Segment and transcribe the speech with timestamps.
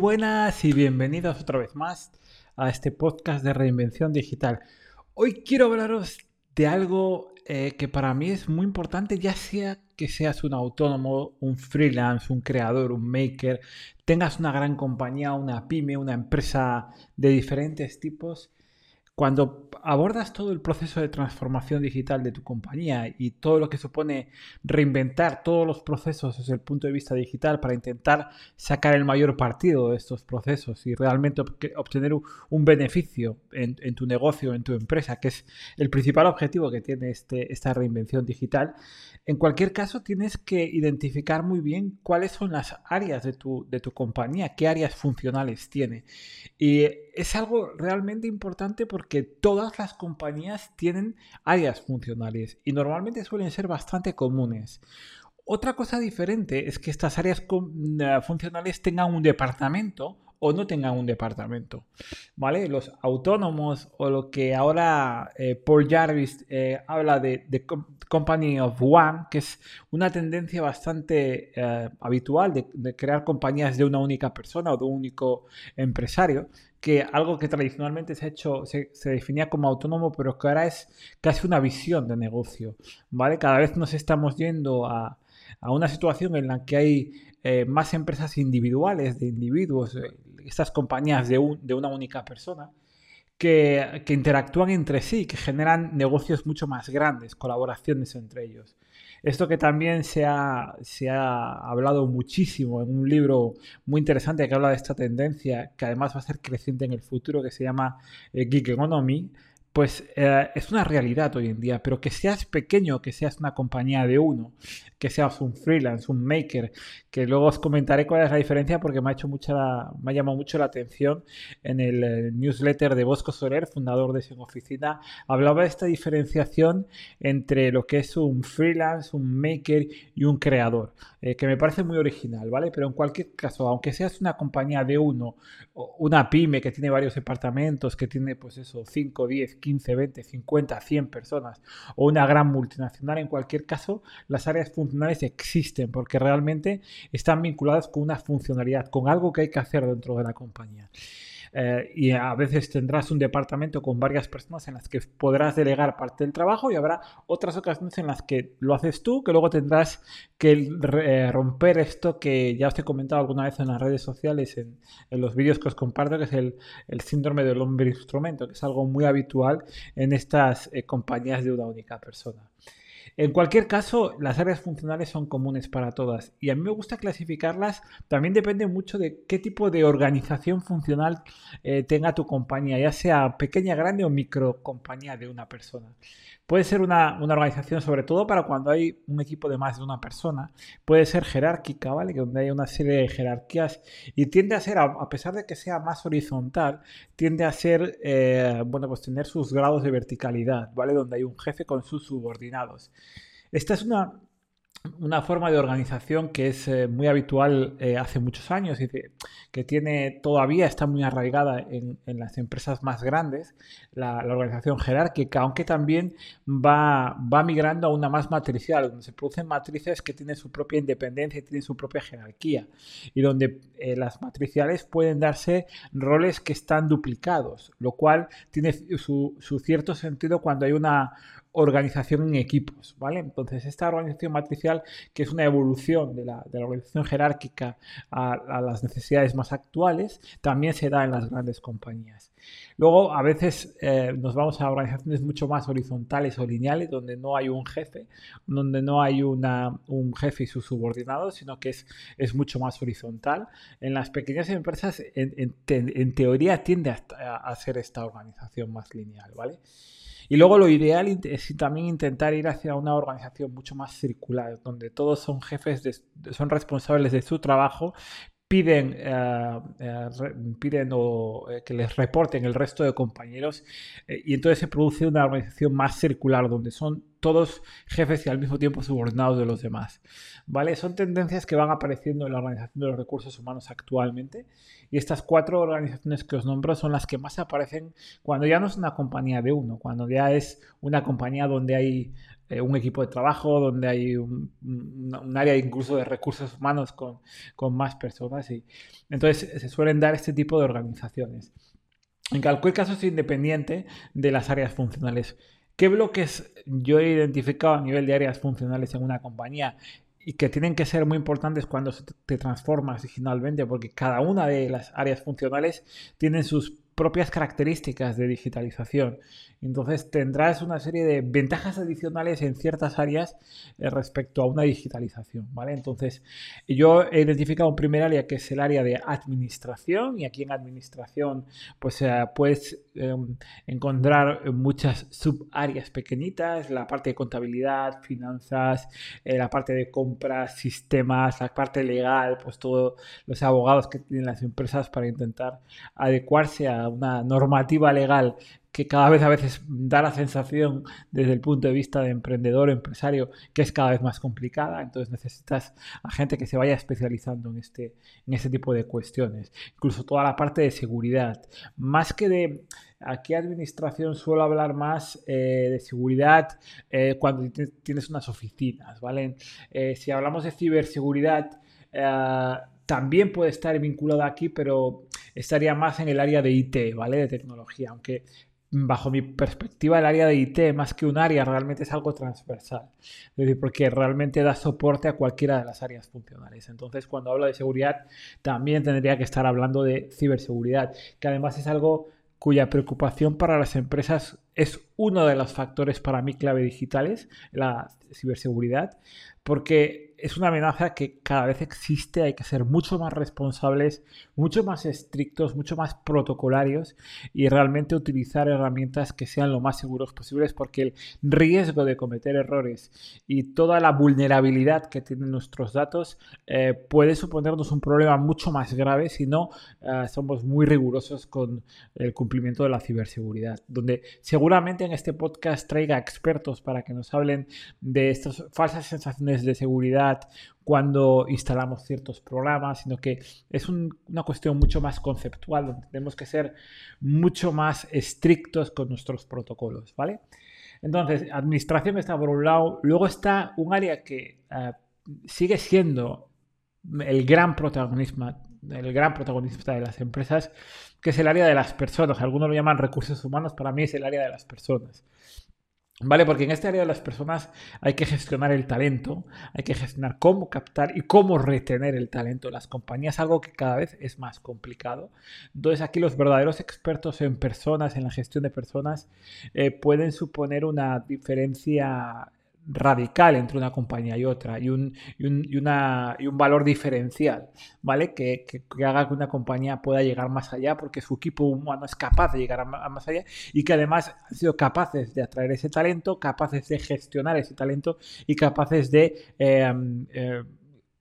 [0.00, 2.10] buenas y bienvenidos otra vez más
[2.56, 4.60] a este podcast de reinvención digital.
[5.12, 6.16] Hoy quiero hablaros
[6.56, 11.36] de algo eh, que para mí es muy importante, ya sea que seas un autónomo,
[11.40, 13.60] un freelance, un creador, un maker,
[14.06, 18.50] tengas una gran compañía, una pyme, una empresa de diferentes tipos
[19.20, 23.76] cuando abordas todo el proceso de transformación digital de tu compañía y todo lo que
[23.76, 24.28] supone
[24.64, 29.36] reinventar todos los procesos desde el punto de vista digital para intentar sacar el mayor
[29.36, 31.42] partido de estos procesos y realmente
[31.76, 35.44] obtener un beneficio en, tu negocio, en tu empresa, que es
[35.76, 38.74] el principal objetivo que tiene este, esta reinvención digital,
[39.26, 43.80] en cualquier caso tienes que identificar muy bien cuáles son las áreas de tu, de
[43.80, 46.04] tu compañía, qué áreas funcionales tiene.
[46.58, 53.50] Y es algo realmente importante porque todas las compañías tienen áreas funcionales y normalmente suelen
[53.50, 54.80] ser bastante comunes.
[55.44, 60.98] Otra cosa diferente es que estas áreas eh, funcionales tengan un departamento o no tengan
[60.98, 61.84] un departamento,
[62.34, 62.66] ¿vale?
[62.66, 67.46] Los autónomos o lo que ahora eh, Paul Jarvis eh, habla de,
[68.08, 73.98] Company of One, que es una tendencia bastante eh, habitual de, crear compañías de una
[73.98, 75.44] única persona o de un único
[75.76, 76.48] empresario,
[76.80, 80.88] que algo que tradicionalmente se ha hecho, se, definía como autónomo, pero que ahora es
[81.20, 82.76] casi una visión de negocio,
[83.10, 83.38] ¿vale?
[83.38, 85.18] Cada vez nos estamos yendo a,
[85.60, 87.12] a una situación en la que hay
[87.66, 89.96] más empresas individuales, de individuos,
[90.46, 92.70] estas compañías de, una única persona,
[93.38, 98.76] que, interactúan entre sí, que generan negocios mucho más grandes, colaboraciones entre ellos.
[99.22, 103.54] Esto que también se ha, se ha, hablado muchísimo en un libro
[103.86, 107.02] muy interesante que habla de esta tendencia, que además va a ser creciente en el
[107.02, 107.98] futuro, que se llama
[108.32, 109.30] eh, Geek Economy,
[109.72, 113.54] pues eh, es una realidad hoy en día, pero que seas pequeño, que seas una
[113.54, 114.52] compañía de uno,
[114.98, 116.72] que seas un freelance, un maker,
[117.10, 119.54] que luego os comentaré cuál es la diferencia porque me ha hecho mucha,
[120.02, 121.24] me ha llamado mucho la atención
[121.62, 126.86] en el eh, newsletter de Bosco Soler, fundador de Sin Oficina, hablaba de esta diferenciación
[127.20, 129.86] entre lo que es un freelance, un maker
[130.16, 132.72] y un creador, eh, que me parece muy original, ¿vale?
[132.72, 135.36] Pero en cualquier caso, aunque seas una compañía de uno,
[135.98, 140.80] una pyme que tiene varios departamentos, que tiene pues eso, 5, 10, 15, 20, 50,
[140.80, 141.62] 100 personas
[141.96, 146.80] o una gran multinacional, en cualquier caso, las áreas funcionales existen porque realmente
[147.12, 150.90] están vinculadas con una funcionalidad, con algo que hay que hacer dentro de la compañía.
[151.52, 155.96] Eh, y a veces tendrás un departamento con varias personas en las que podrás delegar
[155.96, 159.50] parte del trabajo y habrá otras ocasiones en las que lo haces tú, que luego
[159.50, 160.02] tendrás
[160.38, 160.70] que
[161.02, 164.78] eh, romper esto que ya os he comentado alguna vez en las redes sociales, en,
[165.10, 166.54] los vídeos que os comparto, que es el,
[167.00, 169.64] síndrome del hombre instrumento, que es algo muy habitual
[169.96, 172.48] en estas eh, compañías de una única persona.
[173.20, 176.96] En cualquier caso, las áreas funcionales son comunes para todas y a mí me gusta
[176.96, 177.82] clasificarlas.
[178.08, 181.22] También depende mucho de qué tipo de organización funcional
[181.62, 185.94] eh, tenga tu compañía, ya sea pequeña, grande o micro compañía de una persona.
[186.50, 190.00] Puede ser una, organización, sobre todo para cuando hay un equipo de más de una
[190.00, 190.50] persona.
[190.84, 192.12] Puede ser jerárquica, ¿vale?
[192.12, 193.80] Donde hay una serie de jerarquías
[194.16, 196.80] y tiende a ser, a, pesar de que sea más horizontal,
[197.14, 200.92] tiende a ser, eh, bueno, pues tener sus grados de verticalidad, ¿vale?
[200.92, 202.90] Donde hay un jefe con sus subordinados.
[203.52, 204.12] Esta es una,
[204.98, 208.88] una forma de organización que es eh, muy habitual eh, hace muchos años y
[209.50, 213.54] que tiene todavía está muy arraigada en, las empresas más grandes,
[213.92, 216.14] la, organización jerárquica, aunque también
[216.48, 220.78] va, va, migrando a una más matricial, donde se producen matrices que tienen su propia
[220.78, 222.66] independencia y tienen su propia jerarquía,
[223.12, 229.36] y donde eh, las matriciales pueden darse roles que están duplicados, lo cual tiene su,
[229.40, 231.12] su cierto sentido cuando hay una
[231.52, 233.20] organización en equipos, ¿vale?
[233.20, 237.76] Entonces, esta organización matricial, que es una evolución de la, organización jerárquica
[238.10, 242.32] a, las necesidades más actuales, también se da en las grandes compañías.
[242.76, 247.36] Luego, a veces eh, nos vamos a organizaciones mucho más horizontales o lineales, donde no
[247.36, 248.06] hay un jefe,
[248.46, 251.86] donde no hay una, un jefe y sus subordinados, sino que es,
[252.16, 253.48] es mucho más horizontal.
[253.80, 259.58] En las pequeñas empresas, en, teoría, tiende a, a ser esta organización más lineal, ¿vale?
[260.30, 264.88] Y luego lo ideal es también intentar ir hacia una organización mucho más circular, donde
[264.88, 267.94] todos son jefes, son responsables de su trabajo,
[268.46, 270.08] piden, eh, eh,
[270.60, 273.64] piden eh, que les reporten el resto de compañeros
[274.06, 278.58] y entonces se produce una organización más circular donde son todos jefes y al mismo
[278.58, 280.00] tiempo subordinados de los demás.
[280.46, 280.74] ¿Vale?
[280.76, 284.46] Son tendencias que van apareciendo en la organización de los recursos humanos actualmente
[284.90, 288.66] y estas cuatro organizaciones que os nombro son las que más aparecen cuando ya no
[288.66, 292.14] es una compañía de uno, cuando ya es una compañía donde hay
[292.50, 294.50] eh, un equipo de trabajo, donde hay un,
[295.36, 297.20] área incluso de recursos humanos con,
[297.54, 298.50] con, más personas.
[298.50, 298.64] Y,
[299.08, 301.52] entonces se suelen dar este tipo de organizaciones.
[302.32, 305.36] En cualquier caso es independiente de las áreas funcionales.
[305.80, 309.78] ¿Qué bloques yo he identificado a nivel de áreas funcionales en una compañía
[310.22, 311.90] y que tienen que ser muy importantes cuando
[312.26, 313.64] te transformas digitalmente?
[313.64, 315.82] Porque cada una de las áreas funcionales
[316.18, 319.20] tienen sus propias características de digitalización.
[319.62, 323.36] Entonces tendrás una serie de ventajas adicionales en ciertas áreas
[323.78, 325.72] eh, respecto a una digitalización, ¿vale?
[325.72, 326.22] Entonces
[326.68, 330.52] yo he identificado un primer área que es el área de administración y aquí en
[330.52, 331.46] administración
[331.78, 333.36] pues eh, puedes em,
[333.66, 338.88] encontrar muchas subáreas pequeñitas, la parte de contabilidad, finanzas,
[339.24, 344.26] eh, la parte de compras, sistemas, la parte legal, pues todos los abogados que tienen
[344.26, 345.60] las empresas para intentar
[345.94, 348.36] adecuarse a una normativa legal
[348.72, 352.70] que cada vez a veces da la sensación desde el punto de vista de emprendedor
[352.70, 357.50] empresario que es cada vez más complicada, entonces necesitas a gente que se vaya especializando
[357.50, 357.94] en este,
[358.26, 359.52] en este tipo de cuestiones.
[359.74, 361.42] Incluso toda la parte de seguridad.
[361.76, 362.64] Más que de
[363.00, 366.58] aquí administración suelo hablar más eh, de seguridad
[366.90, 367.50] eh, cuando
[367.82, 369.36] tienes unas oficinas, ¿vale?
[369.70, 371.60] Eh, si hablamos de ciberseguridad,
[372.90, 377.18] también puede estar vinculada aquí, pero estaría más en el área de IT, ¿vale?
[377.18, 378.24] De tecnología, aunque
[378.68, 382.90] bajo mi perspectiva, el área de IT, más que un área, realmente es algo transversal.
[382.98, 386.68] Es decir, porque realmente da soporte a cualquiera de las áreas funcionales.
[386.68, 388.06] Entonces, cuando hablo de seguridad,
[388.42, 392.08] también tendría que estar hablando de ciberseguridad, que además es algo
[392.40, 397.92] cuya preocupación para las empresas es uno de los factores para mí clave digitales, la
[398.12, 398.98] ciberseguridad,
[399.44, 404.02] porque es una amenaza que cada vez existe, hay que ser mucho más responsables,
[404.36, 406.96] mucho más estrictos, mucho más protocolarios
[407.32, 412.36] y realmente utilizar herramientas que sean lo más seguros posibles porque el riesgo de cometer
[412.36, 412.90] errores
[413.26, 418.74] y toda la vulnerabilidad que tienen nuestros datos eh, puede suponernos un problema mucho más
[418.74, 419.50] grave si no
[419.80, 421.62] eh, somos muy rigurosos con
[421.94, 427.12] el cumplimiento de la ciberseguridad, donde seguramente en este podcast traiga expertos para que nos
[427.14, 427.46] hablen
[427.80, 430.09] de estas falsas sensaciones de seguridad
[430.64, 433.20] cuando instalamos ciertos programas, sino que
[433.50, 436.54] es una cuestión mucho más conceptual, donde tenemos que ser
[437.00, 440.20] mucho más estrictos con nuestros protocolos, ¿vale?
[440.82, 444.72] Entonces, administración está por un lado, luego está un área que eh,
[445.26, 446.28] sigue siendo
[447.00, 448.34] el gran protagonismo
[448.68, 450.52] el gran protagonista de las empresas,
[451.00, 452.20] que es el área de las personas.
[452.20, 455.04] Algunos lo llaman recursos humanos, para mí es el área de las personas.
[456.02, 456.24] ¿Vale?
[456.24, 457.50] Porque en este área de las personas
[457.82, 462.50] hay que gestionar el talento, hay que gestionar cómo captar y cómo retener el talento
[462.50, 465.10] las compañías, algo que cada vez es más complicado.
[465.54, 469.08] Entonces aquí los verdaderos expertos en personas, en la gestión de personas,
[469.52, 472.32] eh, pueden suponer una diferencia
[472.72, 474.96] radical entre una compañía y otra y un,
[475.58, 477.48] una, y un valor diferencial,
[477.82, 478.14] ¿vale?
[478.14, 478.46] Que,
[478.84, 482.38] haga que una compañía pueda llegar más allá porque su equipo humano es capaz de
[482.38, 486.68] llegar a, más allá y que además han sido capaces de atraer ese talento, capaces
[486.68, 489.14] de gestionar ese talento y capaces de...
[489.38, 489.72] Eh,
[490.12, 490.42] eh,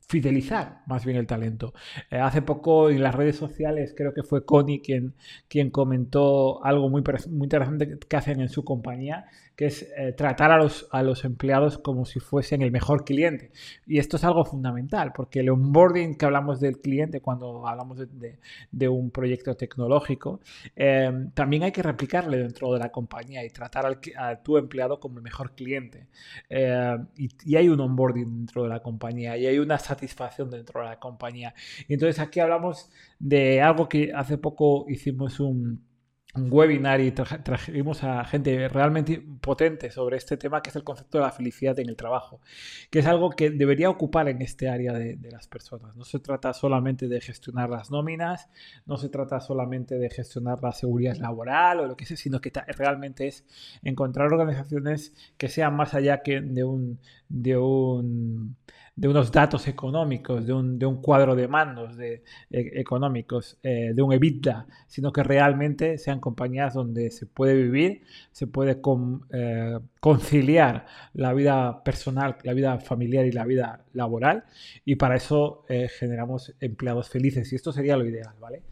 [0.09, 1.73] fidelizar más bien el talento.
[2.09, 5.13] Eh, hace poco en las redes sociales creo que fue Connie quien,
[5.47, 9.27] quien comentó algo muy, muy interesante que hacen en su compañía,
[9.59, 13.51] que es eh, tratar a los, a los empleados como si fuesen el mejor cliente.
[13.85, 18.87] Y esto es algo fundamental, porque el onboarding que hablamos del cliente cuando hablamos de,
[18.87, 20.39] un proyecto tecnológico,
[20.77, 24.97] em, también hay que replicarle dentro de la compañía y tratar al, a tu empleado
[25.01, 26.07] como el mejor cliente.
[26.47, 30.79] Em, y, y, hay un onboarding dentro de la compañía y hay una satisfacción dentro
[30.79, 31.53] de la compañía.
[31.89, 35.88] Y entonces aquí hablamos de algo que hace poco hicimos un
[36.35, 41.17] un webinar y trajimos a gente realmente potente sobre este tema, que es el concepto
[41.17, 42.39] de la felicidad en el trabajo,
[42.91, 45.95] que es algo que debería ocupar en este área de, las personas.
[45.95, 48.47] No se trata solamente de gestionar las nóminas,
[48.85, 52.51] no se trata solamente de gestionar la seguridad laboral o lo que sea, sino que
[52.77, 53.43] realmente es
[53.81, 58.55] encontrar organizaciones que sean más allá que de un, de un
[58.99, 64.01] de unos datos económicos, de un, de un cuadro de mandos e, económicos, eh, de
[64.01, 68.01] un EBITDA, sino que realmente sean compañías donde se puede vivir,
[68.33, 68.81] se puede
[69.31, 74.43] eh, conciliar la vida personal, la vida familiar y la vida laboral,
[74.83, 78.63] y para eso eh, generamos empleados felices, y esto sería lo ideal, ¿vale?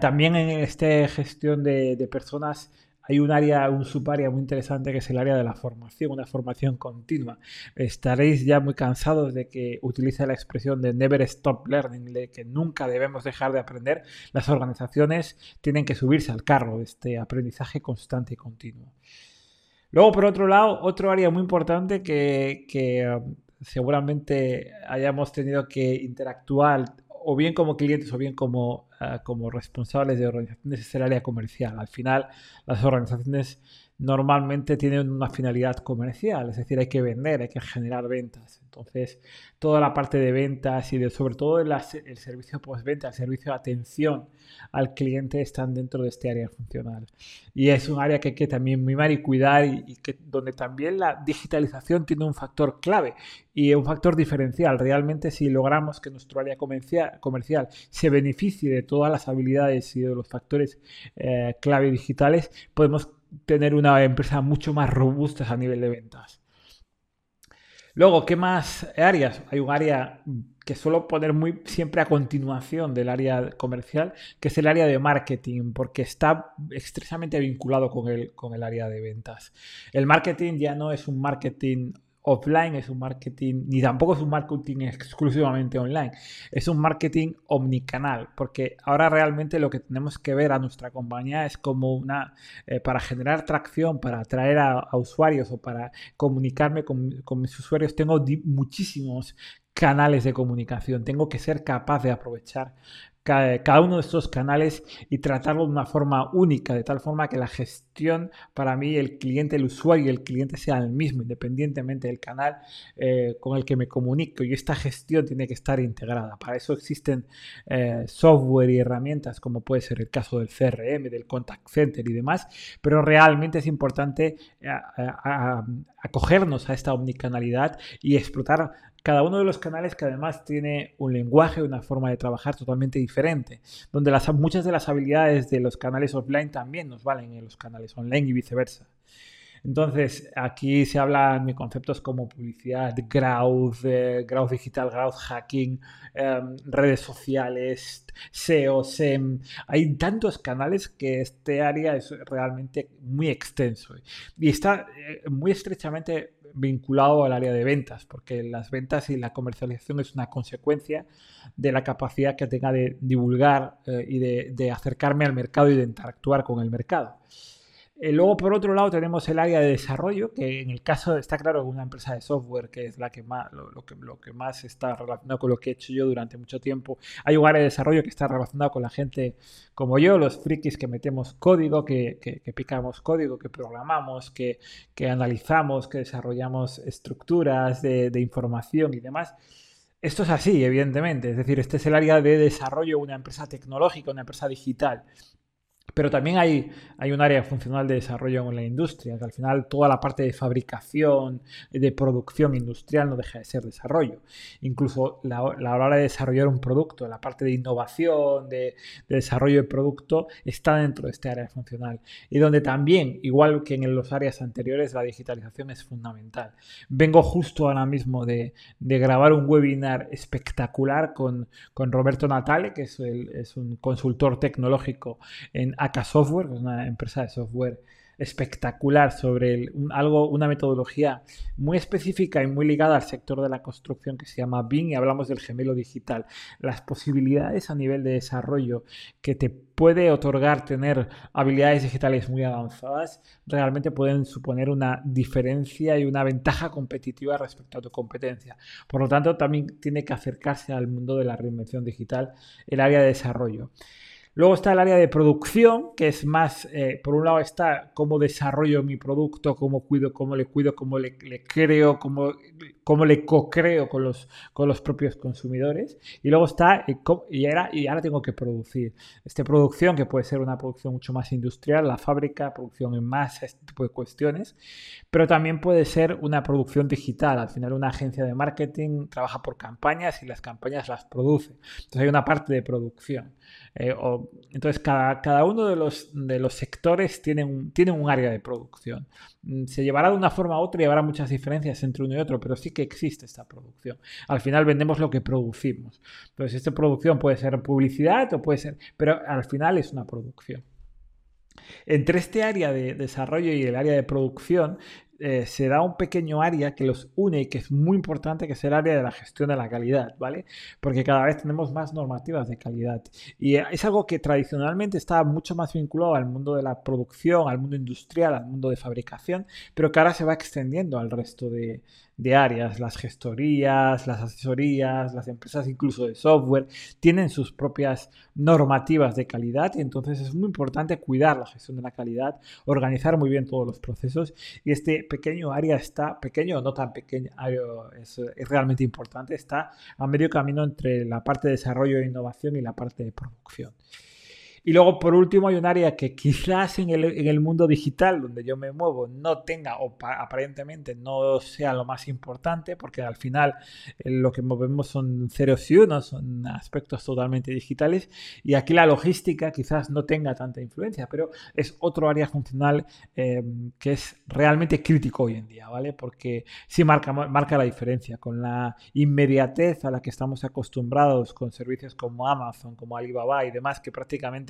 [0.00, 2.70] también en esta gestión de, de personas
[3.10, 6.26] hay un área, un subárea muy interesante que es el área de la formación, una
[6.26, 7.40] formación continua.
[7.74, 12.44] Estaréis ya muy cansados de que utilice la expresión de never stop learning, de que
[12.44, 14.04] nunca debemos dejar de aprender.
[14.32, 18.92] Las organizaciones tienen que subirse al carro de este aprendizaje constante y continuo.
[19.90, 26.84] Luego, por otro lado, otro área muy importante que, um, seguramente hayamos tenido que interactuar
[27.22, 31.22] o bien como clientes o bien como, uh, como responsables de organizaciones es el área
[31.22, 31.78] comercial.
[31.78, 32.28] Al final,
[32.66, 33.60] las organizaciones
[34.00, 38.62] normalmente tienen una finalidad comercial, es decir, hay que vender, hay que generar ventas.
[38.64, 39.20] Entonces,
[39.58, 41.70] toda la parte de ventas y sobre todo el,
[42.16, 44.28] servicio postventa, el servicio de atención
[44.72, 47.06] al cliente están dentro de este área funcional.
[47.52, 49.20] Y es un área que hay que también mimar y
[49.86, 53.14] y, que, donde también la digitalización tiene un factor clave
[53.52, 54.78] y un factor diferencial.
[54.78, 60.00] Realmente si logramos que nuestro área comercial, comercial se beneficie de todas las habilidades y
[60.00, 60.78] de los factores
[61.16, 63.10] eh, clave digitales, podemos
[63.46, 66.40] tener una empresa mucho más robusta a nivel de ventas.
[67.94, 69.42] Luego, ¿qué más áreas?
[69.50, 70.22] Hay un área
[70.64, 74.98] que suelo poner muy siempre a continuación del área comercial, que es el área de
[74.98, 79.52] marketing, porque está estrechamente vinculado con el, con el área de ventas.
[79.92, 81.92] El marketing ya no es un marketing
[82.22, 86.12] offline, es un marketing, ni tampoco es un marketing exclusivamente online,
[86.50, 91.46] es un marketing omnicanal, porque ahora realmente lo que tenemos que ver a nuestra compañía
[91.46, 92.34] es como una,
[92.66, 97.96] eh, para generar tracción, para atraer a, usuarios o para comunicarme con, con mis usuarios,
[97.96, 99.34] tengo muchísimos
[99.72, 101.04] canales de comunicación.
[101.04, 102.74] Tengo que ser capaz de aprovechar
[103.30, 107.36] cada, uno de estos canales y tratarlo de una forma única, de tal forma que
[107.36, 112.08] la gestión para mí, el cliente, el usuario y el cliente sea el mismo, independientemente
[112.08, 112.56] del canal
[112.96, 114.42] eh, con el que me comunico.
[114.42, 116.36] Y esta gestión tiene que estar integrada.
[116.38, 117.24] Para eso existen
[117.66, 122.12] eh, software y herramientas, como puede ser el caso del CRM, del Contact Center y
[122.12, 122.48] demás,
[122.80, 124.68] pero realmente es importante eh,
[126.02, 128.72] acogernos a esta omnicanalidad y explotar
[129.02, 132.98] cada uno de los canales que además tiene un lenguaje, una forma de trabajar totalmente
[132.98, 133.60] diferente,
[133.92, 137.56] donde las, muchas de las habilidades de los canales offline también nos valen en los
[137.56, 138.86] canales online y viceversa.
[139.64, 145.80] Entonces, aquí se hablan de conceptos como publicidad, growth, eh, growth digital, growth hacking,
[146.14, 149.40] em, redes sociales, SEO, SEM.
[149.66, 153.94] Hay tantos canales que este área es realmente muy extenso
[154.38, 159.32] y está eh, muy estrechamente vinculado al área de ventas, porque las ventas y la
[159.32, 161.06] comercialización es una consecuencia
[161.56, 165.82] de la capacidad que tenga de divulgar eh, y de, acercarme al mercado y de
[165.82, 167.16] interactuar con el mercado.
[168.02, 171.36] Eh, luego, por otro lado, tenemos el área de desarrollo, que en el caso está
[171.36, 174.64] claro una empresa de software, que es la que más, lo, que, lo que más
[174.64, 176.96] está relacionado con lo que he hecho yo durante mucho tiempo.
[177.26, 179.36] Hay un área de desarrollo que está relacionado con la gente
[179.74, 184.60] como yo, los frikis que metemos código, que, que, picamos código, que programamos, que,
[184.94, 189.34] que, analizamos, que desarrollamos estructuras de, de información y demás.
[190.00, 191.30] Esto es así, evidentemente.
[191.32, 195.04] Es decir, este es el área de desarrollo de una empresa tecnológica, una empresa digital.
[195.94, 199.66] Pero también hay, hay un área funcional de desarrollo en la industria, que al final
[199.66, 204.20] toda la parte de fabricación, de producción industrial no deja de ser desarrollo.
[204.60, 208.74] Incluso la, la hora de desarrollar un producto, la parte de innovación, de,
[209.08, 212.00] desarrollo de producto, está dentro de este área funcional.
[212.28, 216.52] Y donde también, igual que en los áreas anteriores, la digitalización es fundamental.
[216.88, 222.82] Vengo justo ahora mismo de, de grabar un webinar espectacular con, con Roberto Natale, que
[222.82, 225.18] es, el, un consultor tecnológico
[225.52, 227.80] en AK Software, una empresa de software
[228.20, 231.22] espectacular sobre algo, una metodología
[231.56, 234.94] muy específica y muy ligada al sector de la construcción que se llama BIM y
[234.94, 236.26] hablamos del gemelo digital.
[236.58, 238.84] Las posibilidades a nivel de desarrollo
[239.22, 246.04] que te puede otorgar tener habilidades digitales muy avanzadas realmente pueden suponer una diferencia y
[246.04, 248.58] una ventaja competitiva respecto a tu competencia.
[248.86, 252.34] Por lo tanto, también tiene que acercarse al mundo de la reinvención digital
[252.66, 253.70] el área de desarrollo.
[254.34, 258.18] Luego está el área de producción, que es más, eh, por un lado está cómo
[258.18, 262.32] desarrollo mi producto, cómo cuido, cómo le cuido, cómo le, creo, cómo,
[262.84, 265.98] cómo le co-creo con los, con los propios consumidores.
[266.22, 266.84] Y luego está,
[267.28, 268.94] y ahora, y ahora tengo que producir.
[269.24, 273.46] Esta producción, que puede ser una producción mucho más industrial, la fábrica, producción en masa,
[273.46, 274.56] este tipo de cuestiones,
[275.10, 277.40] pero también puede ser una producción digital.
[277.40, 281.50] Al final una agencia de marketing trabaja por campañas y las campañas las produce.
[281.50, 283.34] Entonces hay una parte de producción.
[283.74, 283.94] Eh,
[284.52, 288.40] entonces, cada, cada, uno de los, de los sectores tiene un, tiene un área de
[288.40, 289.06] producción.
[289.42, 292.18] Mm, se llevará de una forma u otra y habrá muchas diferencias entre uno y
[292.18, 293.98] otro, pero sí que existe esta producción.
[294.28, 296.00] Al final vendemos lo que producimos.
[296.30, 300.64] Entonces, esta producción puede ser publicidad o puede ser, pero al final es una producción.
[301.86, 304.78] Entre este área de desarrollo y el área de producción
[305.20, 308.54] eh, se da un pequeño área que los une y que es muy importante, que
[308.54, 310.46] es el área de la gestión de la calidad, ¿vale?
[310.80, 313.02] Porque cada vez tenemos más normativas de calidad.
[313.38, 317.58] Y es algo que tradicionalmente está mucho más vinculado al mundo de la producción, al
[317.58, 321.82] mundo industrial, al mundo de fabricación, pero que ahora se va extendiendo al resto de,
[322.20, 326.66] de áreas, las gestorías, las asesorías, las empresas incluso de software,
[327.00, 331.82] tienen sus propias normativas de calidad y entonces es muy importante cuidar la gestión de
[331.82, 332.36] la calidad,
[332.66, 334.34] organizar muy bien todos los procesos
[334.64, 337.30] y este pequeño área está, pequeño o no tan pequeño,
[337.98, 342.56] es, es realmente importante, está a medio camino entre la parte de desarrollo e innovación
[342.56, 343.72] y la parte de producción.
[344.62, 348.56] Y luego, por último, hay un área que quizás en el, mundo digital donde yo
[348.56, 353.54] me muevo no tenga o aparentemente no sea lo más importante, porque al final
[353.98, 358.10] eh, lo que movemos son ceros y unos, son aspectos totalmente digitales.
[358.42, 362.84] Y aquí la logística quizás no tenga tanta influencia, pero es otro área funcional
[363.16, 363.42] eh,
[363.78, 365.94] que es realmente crítico hoy en día, ¿vale?
[365.94, 371.50] Porque sí marca, marca la diferencia con la inmediatez a la que estamos acostumbrados con
[371.50, 374.49] servicios como Amazon, como Alibaba y demás, que prácticamente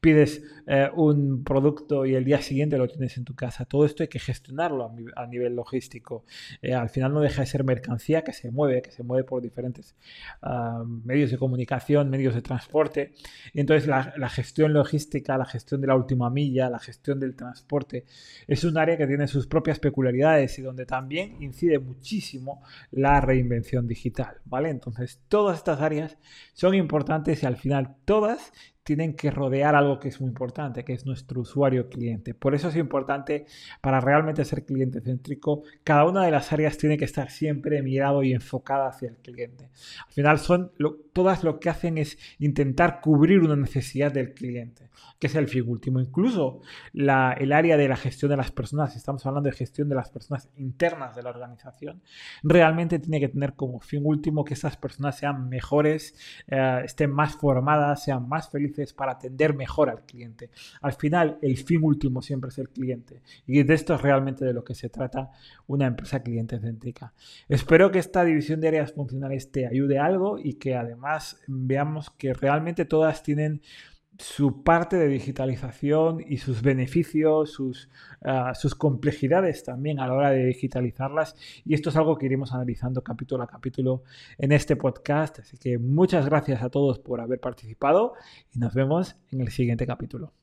[0.00, 3.64] pides eh, un producto y el día siguiente lo tienes en tu casa.
[3.64, 6.24] Todo esto hay que gestionarlo a, nivel logístico.
[6.62, 9.42] Eh, al final no deja de ser mercancía que se mueve, que se mueve por
[9.42, 9.96] diferentes
[10.42, 13.12] ah, medios de comunicación, medios de transporte.
[13.52, 17.36] Y entonces la, la gestión logística, la gestión de la última milla, la gestión del
[17.36, 18.04] transporte,
[18.46, 23.86] es un área que tiene sus propias peculiaridades y donde también incide muchísimo la reinvención
[23.86, 24.70] digital, ¿vale?
[24.70, 26.18] Entonces, todas estas áreas
[26.52, 30.92] son importantes y al final todas tienen que rodear algo que es muy importante, que
[30.92, 32.34] es nuestro usuario cliente.
[32.34, 33.46] Por eso es importante
[33.80, 38.22] para realmente ser cliente céntrico, cada una de las áreas tiene que estar siempre mirado
[38.22, 39.70] y enfocada hacia el cliente.
[40.06, 40.72] Al final son
[41.12, 45.64] todas lo que hacen es intentar cubrir una necesidad del cliente, que es el fin
[45.68, 46.00] último.
[46.00, 46.60] Incluso
[46.94, 47.08] el
[47.52, 51.14] área de la gestión de las personas, estamos hablando de gestión de las personas internas
[51.14, 52.02] de la organización,
[52.42, 56.14] realmente tiene que tener como fin último que esas personas sean mejores,
[56.48, 60.50] eh, estén más formadas, sean más felices para atender mejor al cliente.
[60.80, 63.22] Al final, el fin último siempre es el cliente.
[63.46, 65.30] Y de esto es realmente de lo que se trata
[65.66, 67.12] una empresa cliente céntrica.
[67.48, 72.34] Espero que esta división de áreas funcionales te ayude algo y que además veamos que
[72.34, 73.62] realmente todas tienen
[74.20, 77.88] su parte de digitalización y sus beneficios, sus,
[78.22, 81.34] ah, sus, complejidades también a la hora de digitalizarlas.
[81.64, 84.02] Y esto es algo que iremos analizando capítulo a capítulo
[84.38, 85.40] en este podcast.
[85.40, 88.14] Así que muchas gracias a todos por haber participado
[88.54, 90.39] y nos vemos en el siguiente capítulo.